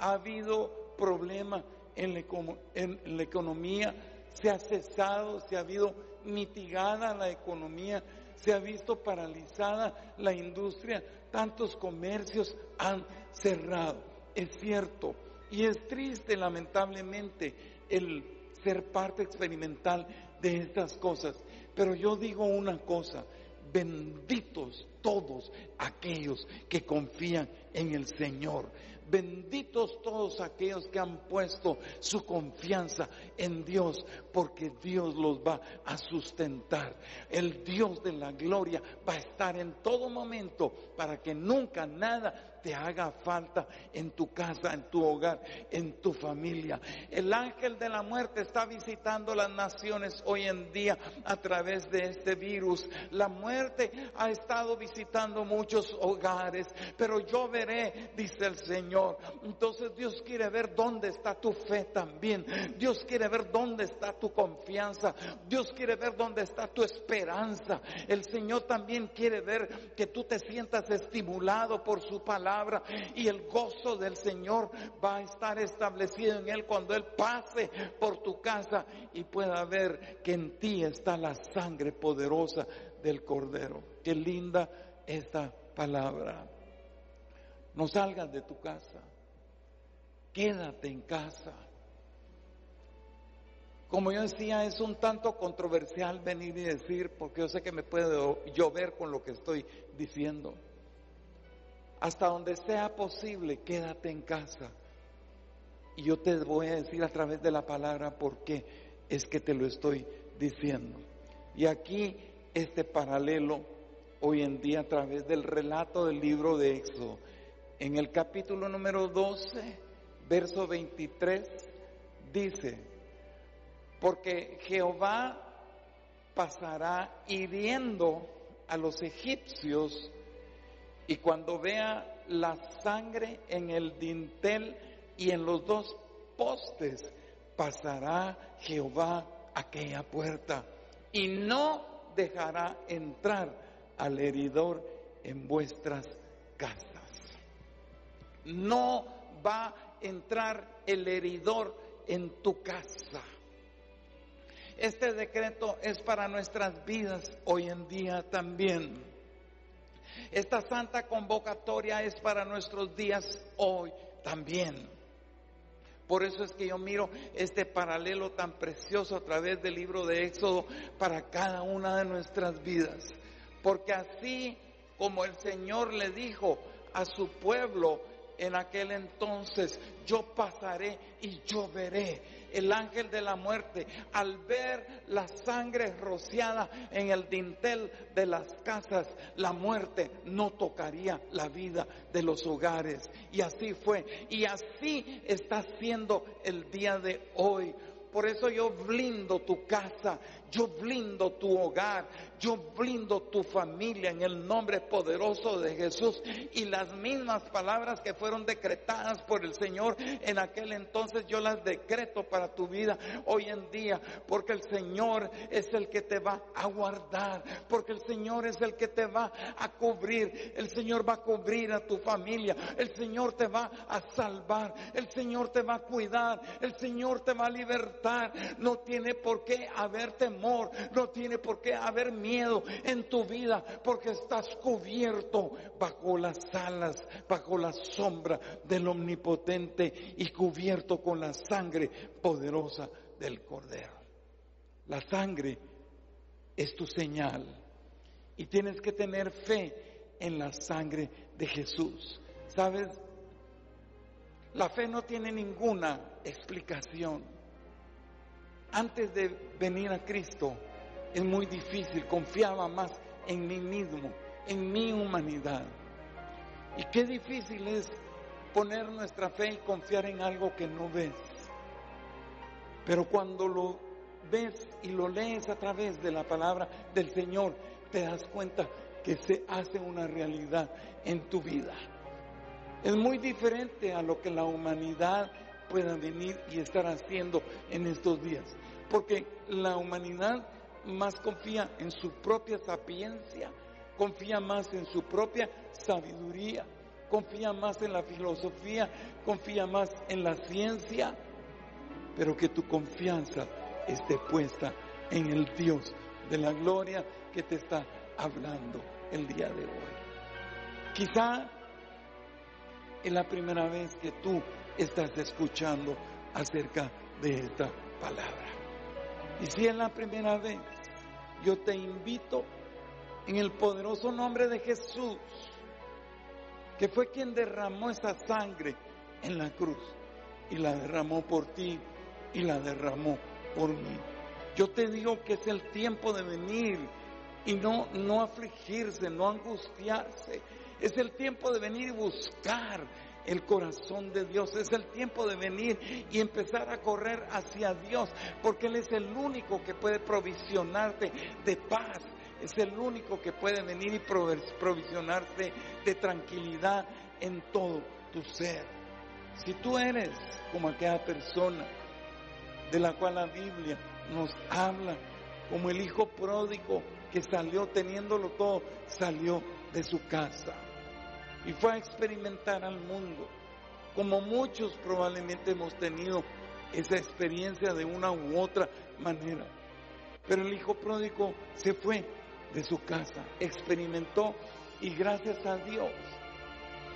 [0.00, 1.62] ha habido problema
[1.94, 3.94] en la, economía,
[4.32, 8.02] se ha cesado, se ha habido mitigada la economía,
[8.36, 14.02] se ha visto paralizada la industria, tantos comercios han cerrado.
[14.34, 15.14] Es cierto,
[15.50, 17.54] y es triste lamentablemente
[17.88, 18.24] el
[18.64, 20.06] ser parte experimental
[20.40, 21.36] de estas cosas,
[21.74, 23.24] pero yo digo una cosa,
[23.70, 28.70] benditos todos aquellos que confían en el Señor.
[29.10, 35.98] Benditos todos aquellos que han puesto su confianza en Dios, porque Dios los va a
[35.98, 36.94] sustentar.
[37.28, 42.49] El Dios de la gloria va a estar en todo momento para que nunca nada
[42.62, 46.80] te haga falta en tu casa, en tu hogar, en tu familia.
[47.10, 52.04] El ángel de la muerte está visitando las naciones hoy en día a través de
[52.04, 52.88] este virus.
[53.10, 59.18] La muerte ha estado visitando muchos hogares, pero yo veré, dice el Señor.
[59.42, 62.44] Entonces Dios quiere ver dónde está tu fe también.
[62.78, 65.14] Dios quiere ver dónde está tu confianza.
[65.48, 67.80] Dios quiere ver dónde está tu esperanza.
[68.06, 72.49] El Señor también quiere ver que tú te sientas estimulado por su palabra
[73.14, 74.70] y el gozo del Señor
[75.02, 80.20] va a estar establecido en Él cuando Él pase por tu casa y pueda ver
[80.22, 82.66] que en ti está la sangre poderosa
[83.02, 83.82] del Cordero.
[84.02, 84.68] Qué linda
[85.06, 86.46] esta palabra.
[87.74, 89.00] No salgas de tu casa.
[90.32, 91.52] Quédate en casa.
[93.88, 97.82] Como yo decía, es un tanto controversial venir y decir, porque yo sé que me
[97.82, 98.16] puede
[98.52, 100.54] llover con lo que estoy diciendo.
[102.00, 104.70] Hasta donde sea posible, quédate en casa.
[105.96, 108.64] Y yo te voy a decir a través de la palabra por qué
[109.08, 110.06] es que te lo estoy
[110.38, 110.98] diciendo.
[111.54, 112.16] Y aquí
[112.54, 113.60] este paralelo
[114.20, 117.18] hoy en día a través del relato del libro de Éxodo.
[117.78, 119.78] En el capítulo número 12,
[120.28, 121.48] verso 23,
[122.32, 122.78] dice,
[124.00, 125.38] porque Jehová
[126.34, 128.26] pasará hiriendo
[128.68, 130.10] a los egipcios
[131.10, 134.76] y cuando vea la sangre en el dintel
[135.16, 135.96] y en los dos
[136.36, 137.10] postes,
[137.56, 140.64] pasará Jehová aquella puerta
[141.10, 143.52] y no dejará entrar
[143.98, 144.84] al heridor
[145.24, 146.06] en vuestras
[146.56, 147.10] casas.
[148.44, 149.04] No
[149.44, 151.74] va a entrar el heridor
[152.06, 153.20] en tu casa.
[154.76, 159.10] Este decreto es para nuestras vidas hoy en día también.
[160.30, 163.24] Esta santa convocatoria es para nuestros días
[163.56, 164.88] hoy también.
[166.06, 170.24] Por eso es que yo miro este paralelo tan precioso a través del libro de
[170.24, 170.66] Éxodo
[170.98, 173.14] para cada una de nuestras vidas.
[173.62, 174.58] Porque así
[174.98, 176.58] como el Señor le dijo
[176.92, 178.00] a su pueblo
[178.38, 182.39] en aquel entonces, yo pasaré y yo veré.
[182.52, 188.52] El ángel de la muerte, al ver la sangre rociada en el dintel de las
[188.64, 193.10] casas, la muerte no tocaría la vida de los hogares.
[193.32, 194.04] Y así fue.
[194.28, 197.74] Y así está siendo el día de hoy.
[198.12, 200.18] Por eso yo blindo tu casa,
[200.50, 202.08] yo blindo tu hogar,
[202.40, 206.22] yo blindo tu familia en el nombre poderoso de Jesús.
[206.52, 211.62] Y las mismas palabras que fueron decretadas por el Señor en aquel entonces, yo las
[211.62, 214.00] decreto para tu vida hoy en día.
[214.26, 217.44] Porque el Señor es el que te va a guardar.
[217.68, 220.54] Porque el Señor es el que te va a cubrir.
[220.56, 222.56] El Señor va a cubrir a tu familia.
[222.76, 224.74] El Señor te va a salvar.
[224.94, 226.40] El Señor te va a cuidar.
[226.60, 227.99] El Señor te va a libertar.
[228.58, 230.70] No tiene por qué haber temor.
[230.94, 237.06] No tiene por qué haber miedo en tu vida porque estás cubierto bajo las alas,
[237.28, 241.88] bajo la sombra del omnipotente y cubierto con la sangre
[242.20, 244.00] poderosa del cordero.
[244.88, 245.58] La sangre
[246.56, 247.44] es tu señal
[248.36, 252.20] y tienes que tener fe en la sangre de Jesús.
[252.48, 252.88] ¿Sabes?
[254.54, 257.22] La fe no tiene ninguna explicación.
[258.72, 259.28] Antes de
[259.58, 260.56] venir a Cristo,
[261.12, 262.92] es muy difícil, confiaba más
[263.26, 264.12] en mí mismo,
[264.46, 265.64] en mi humanidad.
[266.76, 267.90] Y qué difícil es
[268.54, 271.14] poner nuestra fe y confiar en algo que no ves.
[272.86, 273.78] Pero cuando lo
[274.30, 277.54] ves y lo lees a través de la palabra del Señor,
[277.90, 278.68] te das cuenta
[279.02, 280.70] que se hace una realidad
[281.04, 281.74] en tu vida.
[282.84, 285.30] Es muy diferente a lo que la humanidad
[285.70, 288.44] pueda venir y estar haciendo en estos días.
[288.90, 290.46] Porque la humanidad
[290.84, 293.50] más confía en su propia sapiencia,
[293.96, 296.66] confía más en su propia sabiduría,
[297.08, 298.90] confía más en la filosofía,
[299.24, 301.14] confía más en la ciencia,
[302.16, 303.46] pero que tu confianza
[303.86, 304.72] esté puesta
[305.10, 305.94] en el Dios
[306.28, 307.84] de la gloria que te está
[308.16, 308.80] hablando
[309.12, 309.90] el día de hoy.
[310.94, 311.48] Quizá
[313.02, 314.42] es la primera vez que tú
[314.78, 315.96] estás escuchando
[316.34, 318.48] acerca de esta palabra.
[319.42, 320.58] Y si es la primera vez,
[321.44, 322.44] yo te invito
[323.26, 325.18] en el poderoso nombre de Jesús,
[326.78, 328.74] que fue quien derramó esa sangre
[329.22, 329.78] en la cruz
[330.50, 331.78] y la derramó por ti
[332.34, 333.18] y la derramó
[333.54, 333.96] por mí.
[334.56, 336.78] Yo te digo que es el tiempo de venir
[337.46, 340.40] y no, no afligirse, no angustiarse.
[340.80, 342.80] Es el tiempo de venir y buscar
[343.26, 344.54] el corazón de Dios.
[344.54, 348.10] Es el tiempo de venir y empezar a correr hacia Dios,
[348.42, 351.12] porque Él es el único que puede provisionarte
[351.44, 352.00] de paz.
[352.40, 355.52] Es el único que puede venir y provisionarte
[355.84, 356.86] de tranquilidad
[357.20, 358.64] en todo tu ser.
[359.44, 360.10] Si tú eres
[360.50, 361.66] como aquella persona
[362.70, 363.78] de la cual la Biblia
[364.12, 364.96] nos habla,
[365.50, 370.54] como el hijo pródigo que salió teniéndolo todo, salió de su casa
[371.46, 373.26] y fue a experimentar al mundo,
[373.94, 376.22] como muchos probablemente hemos tenido
[376.72, 379.46] esa experiencia de una u otra manera.
[380.28, 382.04] Pero el hijo pródigo se fue
[382.54, 384.34] de su casa, experimentó
[384.80, 385.90] y gracias a Dios,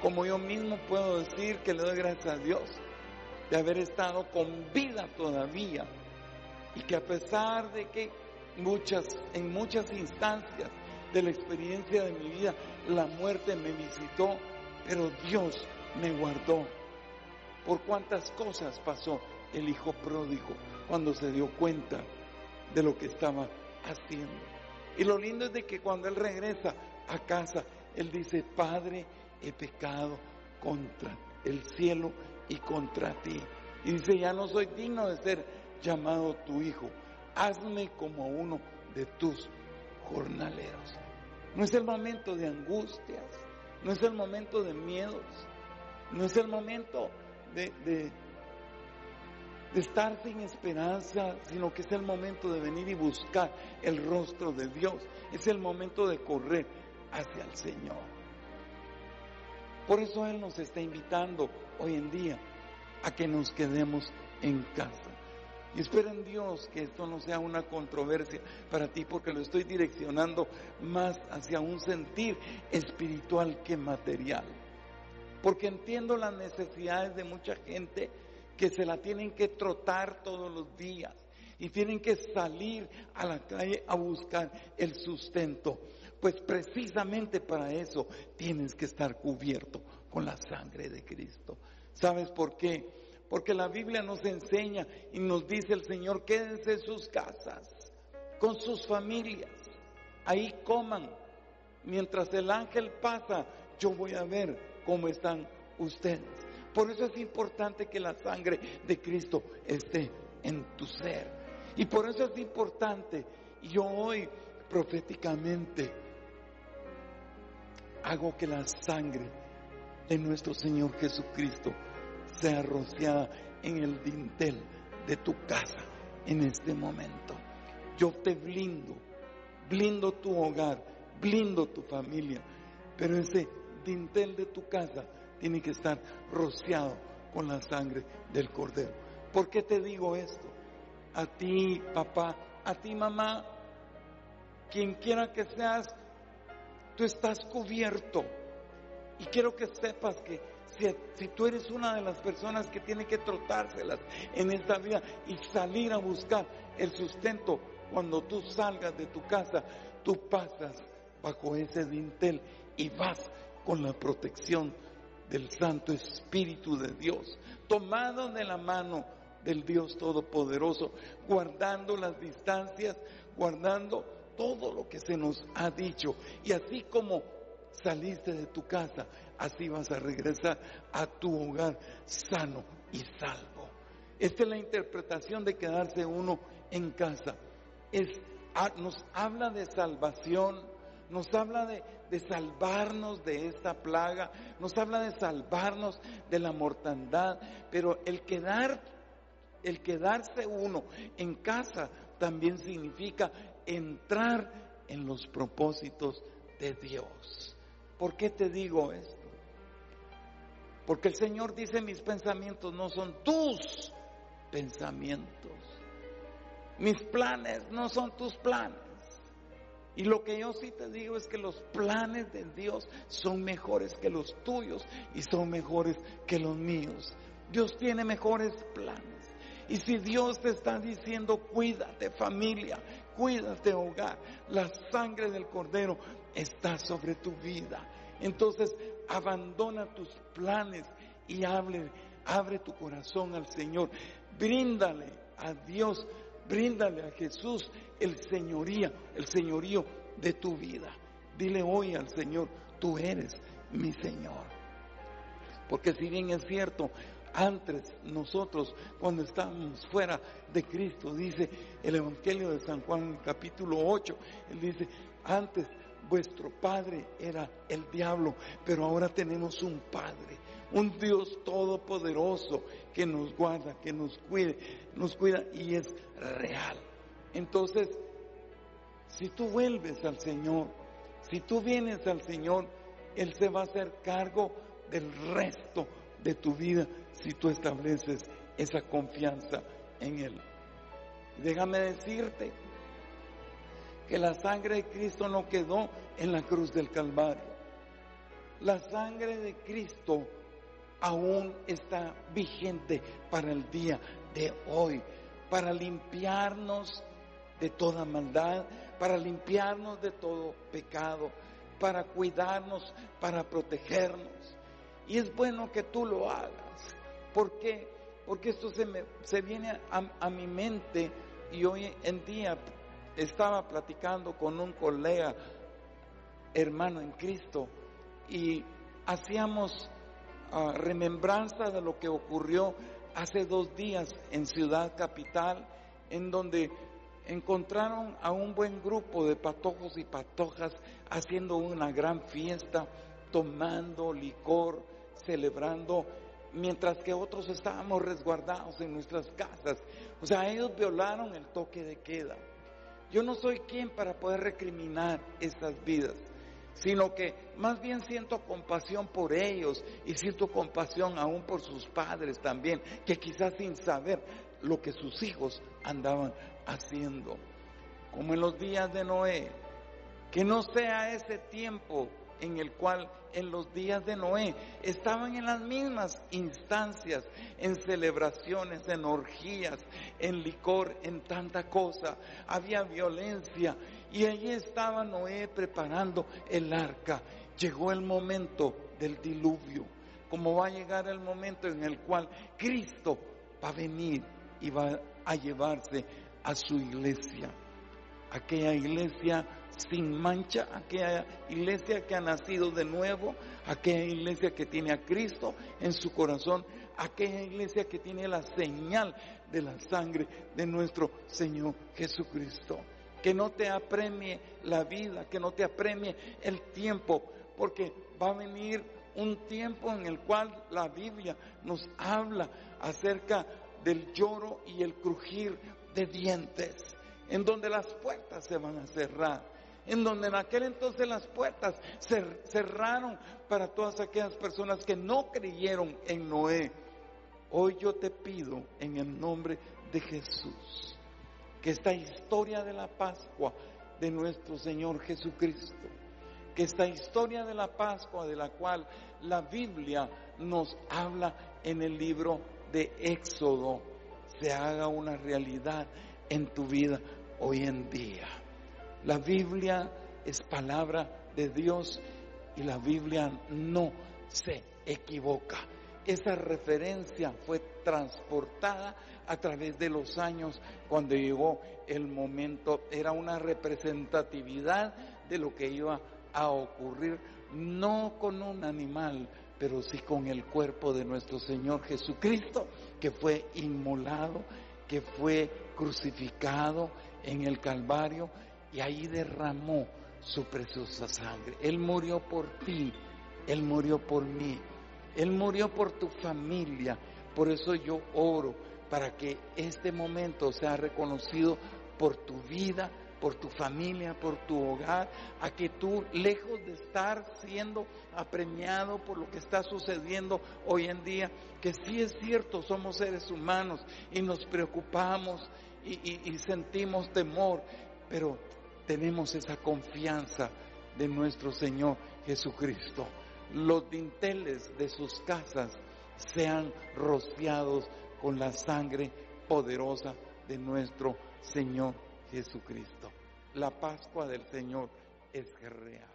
[0.03, 2.63] como yo mismo puedo decir que le doy gracias a Dios
[3.51, 5.85] de haber estado con vida todavía
[6.75, 8.11] Y que a pesar de que
[8.57, 10.71] muchas, en muchas instancias
[11.15, 12.55] de la experiencia de mi vida,
[12.89, 14.37] la muerte me visitó,
[14.87, 15.67] pero Dios
[16.01, 16.67] me guardó.
[17.65, 19.21] Por cuántas cosas pasó
[19.55, 20.55] el hijo pródigo
[20.89, 22.01] cuando se dio cuenta
[22.75, 23.49] de lo que estaba
[23.85, 24.33] haciendo.
[24.99, 26.75] Y lo lindo es de que cuando él regresa
[27.09, 29.07] a casa, él dice, Padre,
[29.41, 30.19] he pecado
[30.61, 32.13] contra el cielo
[32.49, 33.41] y contra ti.
[33.85, 35.47] Y dice, ya no soy digno de ser
[35.81, 36.91] llamado tu hijo.
[37.37, 38.61] Hazme como uno
[38.95, 39.49] de tus
[40.09, 40.99] jornaleros.
[41.55, 43.25] No es el momento de angustias,
[43.83, 45.25] no es el momento de miedos,
[46.11, 47.11] no es el momento
[47.55, 48.11] de, de,
[49.75, 54.69] estar sin esperanza, sino que es el momento de venir y buscar el rostro de
[54.69, 54.95] Dios.
[55.33, 56.67] Es el momento de correr
[57.13, 58.03] hacia el Señor.
[59.87, 62.39] Por eso Él nos está invitando hoy en día
[63.03, 65.04] a que nos quedemos en casa.
[65.77, 69.65] Y espero en Dios que esto no sea una controversia para ti porque lo estoy
[69.65, 70.47] direccionando
[70.81, 72.37] más hacia un sentir
[72.71, 74.45] espiritual que material.
[75.43, 78.09] Porque entiendo las necesidades de mucha gente
[78.57, 81.13] que se la tienen que trotar todos los días
[81.59, 85.81] y tienen que salir a la calle a buscar el sustento.
[86.21, 88.07] Pues precisamente para eso
[88.37, 91.59] tienes que estar cubierto con la sangre de Cristo.
[91.93, 93.04] ¿Sabes por qué?
[93.35, 97.93] Porque la Biblia nos enseña y nos dice el Señor, quédense en sus casas,
[98.39, 99.51] con sus familias,
[100.25, 101.11] ahí coman.
[101.83, 103.45] Mientras el ángel pasa,
[103.81, 105.49] yo voy a ver cómo están
[105.81, 106.23] ustedes.
[106.73, 110.13] Por eso es importante que la sangre de Cristo esté
[110.45, 111.29] en tu ser.
[111.75, 113.25] Y por eso es importante,
[113.65, 114.29] yo hoy
[114.71, 115.93] proféticamente
[118.05, 119.29] hago que la sangre
[120.09, 121.73] de nuestro Señor Jesucristo
[122.41, 123.31] sea rociada
[123.63, 124.61] en el dintel
[125.07, 125.79] de tu casa
[126.27, 127.35] en este momento.
[127.97, 128.97] Yo te blindo,
[129.69, 130.83] blindo tu hogar,
[131.21, 132.41] blindo tu familia,
[132.97, 133.49] pero ese
[133.85, 135.05] dintel de tu casa
[135.39, 136.01] tiene que estar
[136.33, 136.97] rociado
[137.33, 138.93] con la sangre del cordero.
[139.33, 140.49] ¿Por qué te digo esto?
[141.15, 143.45] A ti, papá, a ti, mamá,
[144.71, 145.95] quien quiera que seas,
[146.97, 148.25] tú estás cubierto.
[149.19, 150.41] Y quiero que sepas que
[150.79, 154.01] si, tú eres una de las personas que tiene que trotárselas
[154.35, 156.47] en esta vida y salir a buscar
[156.79, 157.61] el sustento,
[157.93, 159.63] cuando tú salgas de tu casa,
[160.03, 160.83] tú pasas
[161.23, 162.41] bajo ese dintel
[162.77, 163.31] y vas
[163.65, 164.75] con la protección
[165.31, 169.05] del Santo Espíritu de Dios, tomado de la mano
[169.43, 170.93] del Dios Todopoderoso,
[171.29, 172.97] guardando las distancias,
[173.37, 174.05] guardando
[174.37, 176.17] todo lo que se nos ha dicho.
[176.45, 177.23] Y así como
[177.83, 179.07] saliste de tu casa,
[179.39, 180.59] así vas a regresar
[180.93, 183.69] a tu hogar sano y salvo.
[184.19, 186.39] Esta es la interpretación de quedarse uno
[186.71, 187.37] en casa.
[187.91, 188.21] Es,
[188.77, 190.63] nos habla de salvación,
[191.11, 197.39] nos habla de, de salvarnos de esta plaga, nos habla de salvarnos de la mortandad,
[197.71, 198.81] pero el quedar,
[199.63, 200.85] el quedarse uno
[201.17, 203.31] en casa también significa
[203.67, 204.51] entrar
[204.89, 206.23] en los propósitos
[206.59, 207.54] de Dios.
[207.99, 209.25] ¿Por qué te digo esto?
[210.87, 213.93] Porque el Señor dice, mis pensamientos no son tus
[214.51, 215.53] pensamientos.
[216.79, 218.79] Mis planes no son tus planes.
[219.97, 223.95] Y lo que yo sí te digo es que los planes de Dios son mejores
[223.95, 227.15] que los tuyos y son mejores que los míos.
[227.51, 229.35] Dios tiene mejores planes.
[229.69, 232.83] Y si Dios te está diciendo, cuídate familia,
[233.17, 235.97] cuídate hogar, la sangre del cordero
[236.35, 237.87] está sobre tu vida.
[238.21, 238.75] Entonces
[239.09, 240.85] abandona tus planes
[241.29, 241.91] y hable,
[242.25, 243.91] abre tu corazón al Señor.
[244.39, 246.07] Bríndale a Dios,
[246.49, 247.71] bríndale a Jesús
[248.01, 249.85] el señoría, el señorío
[250.17, 250.95] de tu vida.
[251.37, 253.33] Dile hoy al Señor, tú eres
[253.73, 254.45] mi Señor.
[255.69, 256.91] Porque si bien es cierto,
[257.33, 260.21] antes nosotros cuando estábamos fuera
[260.53, 261.51] de Cristo, dice
[261.83, 264.17] el Evangelio de San Juan capítulo 8,
[264.53, 264.89] él dice,
[265.25, 265.67] antes
[266.09, 268.35] vuestro padre era el diablo,
[268.65, 270.39] pero ahora tenemos un padre,
[270.73, 274.59] un Dios todopoderoso que nos guarda, que nos cuide,
[274.95, 276.79] nos cuida y es real.
[277.33, 277.89] Entonces,
[279.09, 280.67] si tú vuelves al Señor,
[281.31, 282.67] si tú vienes al Señor,
[283.17, 284.53] Él se va a hacer cargo
[284.91, 285.87] del resto
[286.23, 288.25] de tu vida si tú estableces
[288.57, 289.63] esa confianza
[290.01, 290.41] en Él.
[291.43, 292.53] Déjame decirte
[294.09, 295.89] que la sangre de Cristo no quedó
[296.19, 297.55] en la cruz del Calvario.
[298.61, 300.27] La sangre de Cristo
[301.01, 303.99] aún está vigente para el día
[304.35, 305.03] de hoy.
[305.51, 307.05] para limpiarnos
[307.61, 308.65] de toda maldad,
[308.99, 311.31] para limpiarnos de todo pecado,
[311.79, 314.57] para cuidarnos, para protegernos.
[315.07, 316.97] Y es bueno que tú lo hagas.
[317.33, 317.87] ¿Por qué?
[318.27, 321.13] Porque esto se, me, se viene a, a mi mente
[321.53, 322.57] y hoy en día
[323.17, 325.35] estaba platicando con un colega,
[326.53, 327.69] hermano en Cristo,
[328.29, 328.65] y
[329.07, 329.91] hacíamos
[330.53, 332.75] uh, remembranza de lo que ocurrió
[333.15, 335.67] hace dos días en Ciudad Capital,
[336.11, 336.71] en donde
[337.27, 340.73] encontraron a un buen grupo de patojos y patojas
[341.11, 342.87] haciendo una gran fiesta,
[343.31, 344.83] tomando licor,
[345.25, 346.05] celebrando,
[346.53, 349.83] mientras que otros estábamos resguardados en nuestras casas.
[350.21, 352.37] O sea, ellos violaron el toque de queda.
[353.15, 356.17] Yo no soy quien para poder recriminar esas vidas,
[356.73, 362.41] sino que más bien siento compasión por ellos y siento compasión aún por sus padres
[362.41, 364.21] también, que quizás sin saber
[364.63, 366.35] lo que sus hijos andaban
[366.67, 367.37] haciendo.
[368.11, 369.49] Como en los días de Noé,
[370.33, 372.09] que no sea ese tiempo
[372.41, 377.25] en el cual en los días de Noé estaban en las mismas instancias,
[377.59, 379.79] en celebraciones, en orgías,
[380.19, 382.17] en licor, en tanta cosa.
[382.47, 383.77] Había violencia
[384.13, 387.23] y allí estaba Noé preparando el arca.
[387.59, 389.85] Llegó el momento del diluvio,
[390.31, 393.19] como va a llegar el momento en el cual Cristo
[393.63, 394.23] va a venir
[394.61, 396.05] y va a llevarse
[396.43, 397.51] a su iglesia.
[398.31, 403.35] Aquella iglesia sin mancha, aquella iglesia que ha nacido de nuevo,
[403.67, 406.65] aquella iglesia que tiene a Cristo en su corazón,
[406.97, 409.15] aquella iglesia que tiene la señal
[409.51, 412.81] de la sangre de nuestro Señor Jesucristo.
[413.23, 417.23] Que no te apremie la vida, que no te apremie el tiempo,
[417.57, 418.85] porque va a venir
[419.17, 422.49] un tiempo en el cual la Biblia nos habla
[422.81, 423.47] acerca
[423.83, 425.59] del lloro y el crujir
[425.95, 426.97] de dientes,
[427.29, 429.43] en donde las puertas se van a cerrar,
[429.87, 433.19] en donde en aquel entonces las puertas se cerraron
[433.49, 436.73] para todas aquellas personas que no creyeron en Noé.
[437.51, 439.59] Hoy yo te pido en el nombre
[439.93, 440.99] de Jesús
[441.65, 443.51] que esta historia de la Pascua
[443.99, 445.89] de nuestro Señor Jesucristo,
[446.55, 448.87] que esta historia de la Pascua de la cual
[449.23, 452.39] la Biblia nos habla en el libro
[452.71, 453.81] de Éxodo,
[454.39, 455.87] se haga una realidad
[456.29, 457.01] en tu vida
[457.41, 458.27] hoy en día.
[459.05, 459.91] La Biblia
[460.25, 462.01] es palabra de Dios
[462.57, 463.93] y la Biblia no
[464.29, 465.59] se equivoca.
[466.07, 468.97] Esa referencia fue transportada
[469.27, 474.95] a través de los años cuando llegó el momento, era una representatividad
[475.29, 476.01] de lo que iba
[476.33, 477.19] a ocurrir,
[477.53, 479.29] no con un animal,
[479.59, 482.67] pero sí con el cuerpo de nuestro Señor Jesucristo,
[482.99, 484.45] que fue inmolado,
[484.89, 486.91] que fue crucificado
[487.23, 488.31] en el Calvario
[488.75, 489.87] y ahí derramó
[490.21, 491.57] su preciosa sangre.
[491.63, 492.93] Él murió por ti,
[493.47, 494.59] Él murió por mí,
[495.17, 496.99] Él murió por tu familia.
[497.35, 498.55] Por eso yo oro
[498.91, 501.57] para que este momento sea reconocido
[501.99, 505.09] por tu vida, por tu familia, por tu hogar,
[505.41, 511.03] a que tú, lejos de estar siendo apremiado por lo que está sucediendo hoy en
[511.05, 515.49] día, que sí es cierto, somos seres humanos y nos preocupamos
[515.85, 517.63] y, y, y sentimos temor,
[518.09, 518.39] pero
[518.87, 520.51] tenemos esa confianza
[520.97, 523.07] de nuestro Señor Jesucristo.
[523.53, 525.79] Los dinteles de sus casas
[526.17, 527.89] sean rociados
[528.21, 529.11] con la sangre
[529.49, 530.15] poderosa
[530.49, 531.95] de nuestro Señor
[532.31, 533.11] Jesucristo.
[533.55, 534.89] La Pascua del Señor
[535.33, 536.14] es real.